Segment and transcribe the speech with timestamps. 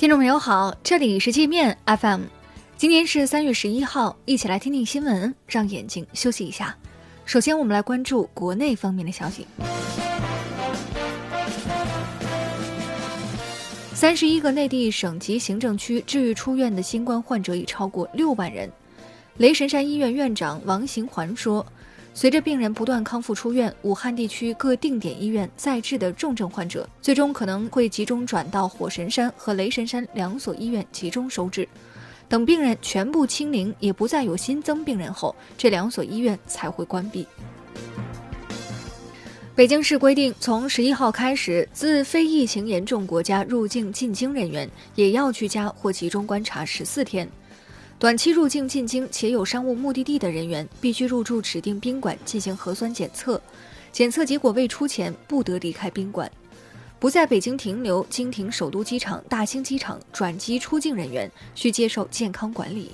[0.00, 2.22] 听众朋友好，这里是界面 FM，
[2.78, 6.74] 今天是三月十一号，一起来听听新闻，让眼睛休息一下。
[7.26, 9.46] 首先，我们来关注国内方面的消息。
[13.92, 18.72] 三十一个内地省级行政区治愈出院的新冠患者已超过六万人。
[19.36, 21.66] 雷神山医院院长王行环说。
[22.12, 31.66] 随着病人不断康复出院，武汉地区各定点医院在治的重症患者，最终可能会集中转到火神山和雷神山两所医院集中收治。
[32.28, 37.26] 等病人全部清零，也不再有新增病人后，这两所医院才会关闭。
[39.54, 47.28] 北京市规定，从十一号开始，自非疫情严重国家入境进京人员也要居家或集中观察十四天。
[48.00, 53.38] 短期入境进京且有商务目的地的人员，必须入住指定宾馆进行核酸检测，
[53.92, 56.28] 检测结果未出前不得离开宾馆。
[56.98, 62.90] 不在北京停留、经停首都机场、大兴机场转机出境人员，需接受健康管理。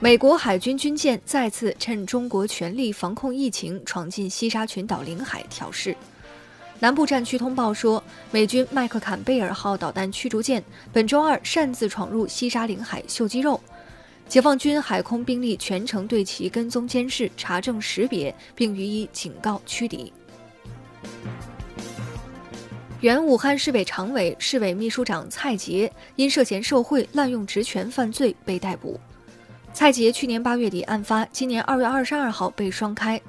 [0.00, 5.96] 美国海军军舰再次趁中国全力防控疫情，闯进西沙群岛领海挑事。
[6.80, 13.58] 南部战区通报说，美军麦克坎贝尔号导弹驱逐舰本周二擅自闯入西沙领海秀肌肉，
[14.28, 20.12] 解放军海空兵力全程对其跟踪监视、查证识别，并予以警告驱离。
[23.00, 28.98] 原武汉市委常委、市委秘书长蔡杰因涉嫌受贿、滥用职权犯罪被逮捕。
[29.72, 33.20] 蔡杰去年八月底案发，今年二月二十二号被双开。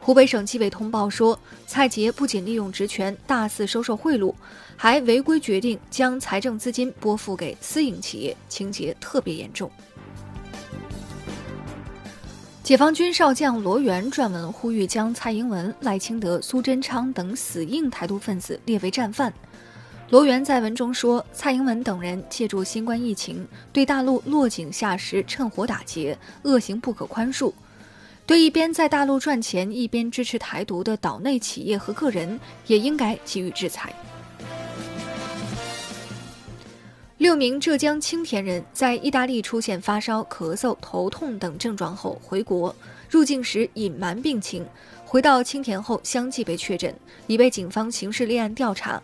[0.00, 4.34] 湖北省纪委通报说，蔡杰不仅利用职权大肆收受贿赂，
[4.74, 9.70] 还违规决定将财政资金拨付给私营企业，情节特别严重。
[12.62, 19.32] 解放军少将罗源撰文呼吁将蔡英文、赖清德、苏贞昌等死硬台独分子列为战犯。
[20.10, 27.52] 罗源在文中说，蔡英文等人借助新冠疫情对大陆落井下石、趁火打劫，恶行不可宽恕。
[28.28, 33.90] 对一边在大陆赚钱，一边支持台独的岛内企业和个人，也应该给予制裁。
[37.16, 42.76] 六名浙江青田人在意大利出现发烧、咳嗽、头痛等症状后回国，
[43.08, 44.62] 入境时隐瞒病情，
[45.06, 46.94] 回到青田后相继被确诊，
[47.28, 49.02] 已被警方刑事立案调查。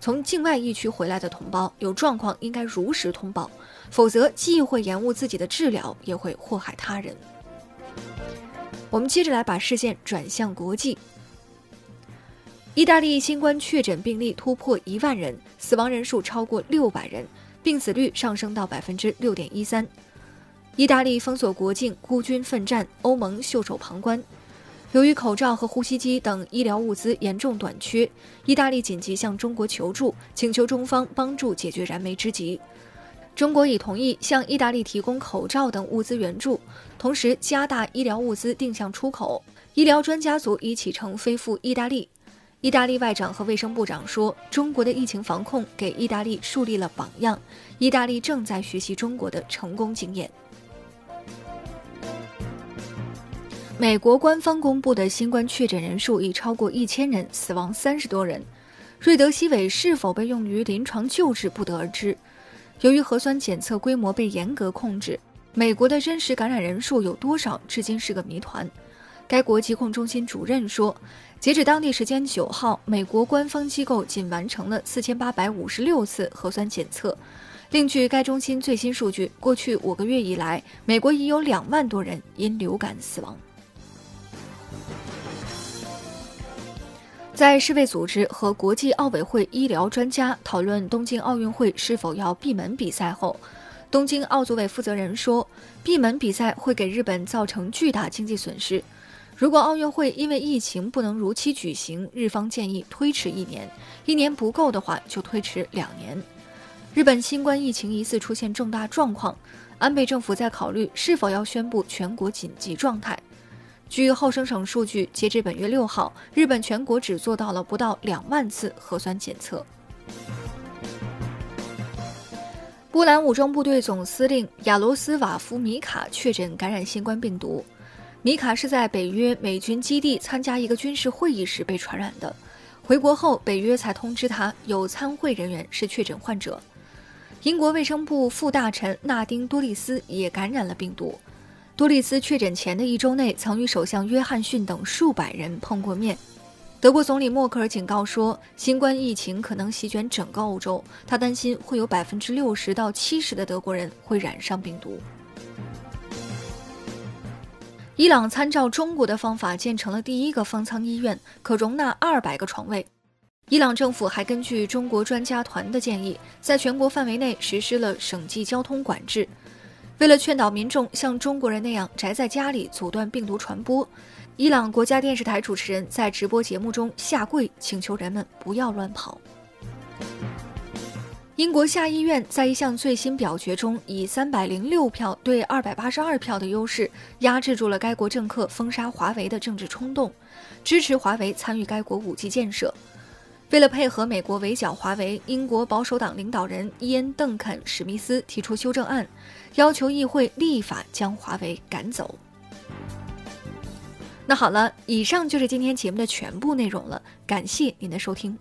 [0.00, 3.50] 从境外疫区回来的同胞有状况应该如实通报，
[3.90, 7.14] 否则既会延误自己的治疗，也会祸害他人。
[8.90, 10.96] 我们接着来把视线转向国际。
[12.74, 17.26] 意大利新冠确诊病例突破一万人，死亡人数超过六百人，
[17.62, 19.86] 病死率上升到百分之六点一三。
[20.76, 24.22] 意大利封锁国境，孤军奋战，欧盟袖手旁观。
[24.92, 28.08] 由于口罩和呼吸机等医疗物资严重短缺，
[28.44, 32.60] 意大利紧急向中国求助，请求中方帮助解决燃眉之急。
[33.36, 36.58] 中国已同意向意大利提供口罩等物资援助，
[36.98, 39.44] 同时加大医疗物资定向出口。
[39.74, 42.08] 医疗专家组已启程飞赴意大利。
[42.62, 47.38] 意大利外长和卫生部长说，中国的疫情防控给意大利树立了榜样，
[47.78, 50.30] 意大利正在学习中国的成功经验。
[53.78, 58.42] 美国官方公布的新冠确诊人数已超过一千人，死亡三十多人。
[58.98, 62.16] 瑞德西韦是否被用于临床救治，不得而知。
[62.82, 65.18] 由于核酸检测规模被严格控制，
[65.54, 68.68] 美国的真实感染人数有多少，至今是个谜团。
[69.26, 70.94] 该国疾控中心主任说，
[71.40, 77.16] 截止当地时间九号，美国官方机构仅完成了四千八百五十六次核酸检测。
[77.70, 83.36] 另据该中心最新数据，过去五个月以来，美国已有两万多人因流感死亡。
[87.36, 93.38] 在世卫组织和国际奥委会医疗专家讨论东京奥运会是否要闭门比赛后，
[93.90, 95.46] 东京奥组委负责人说，
[95.84, 98.82] 闭门比赛会给日本造成巨大经济损失。
[99.36, 103.68] 如果奥运会因为疫情不能如期举行，日方建议推迟一年，
[104.06, 106.18] 一年不够的话就推迟两年。
[106.94, 109.36] 日本新冠疫情疑似出现重大状况，
[109.76, 113.18] 安倍政府在考虑是否要宣布全国紧急状态。
[113.88, 119.64] 据厚生省数据，截至本月六号，日本全国只做到了不到两万次核酸检测。
[122.90, 127.64] 波兰武装部队总司令亚罗斯瓦夫·米卡确诊感染新冠病毒。
[128.22, 132.34] 米卡是在北约美军基地参加一个军事会议时被传染的，
[132.82, 136.60] 回国后北约才通知他有参会人员是确诊患者。
[137.42, 141.16] 英国卫生部副大臣纳丁·多利斯也感染了病毒。
[141.76, 146.16] 多利斯确诊前的一周内，曾与首相约翰逊等数百人碰过面。
[146.80, 154.98] 德国总理默克尔警告说，新冠疫情可能席卷整个欧洲，他担心会有百分之六十到七十的德国人会染上病毒。
[157.96, 162.86] 伊朗参照中国的方法建成了第一个方舱医院，可容纳二百个床位。
[163.50, 169.28] 伊朗政府还根据中国专家团的建议，在全国范围内实施了省际交通管制。
[169.98, 173.88] 为了劝导民众像中国人那样宅在家里，阻断病毒传播，
[174.36, 179.18] 伊朗国家电视台主持人在直播节目中下跪，请求人们不要乱跑。
[181.36, 186.90] 英国下议院在一项最新表决中，以三百零六票对二百八十二票的优势，
[187.20, 190.12] 压制住了该国政客封杀华为的政治冲动，
[190.62, 192.72] 支持华为参与该国五 G 建设。
[193.50, 199.06] 为了配合美国围剿华为，英国保守党领导人伊恩·邓肯·史密斯提出修正案，
[199.54, 202.18] 要求议会立法将华为赶走。
[204.26, 208.36] 那好了，以上就是今天节目的全部内容了，感谢您的收听。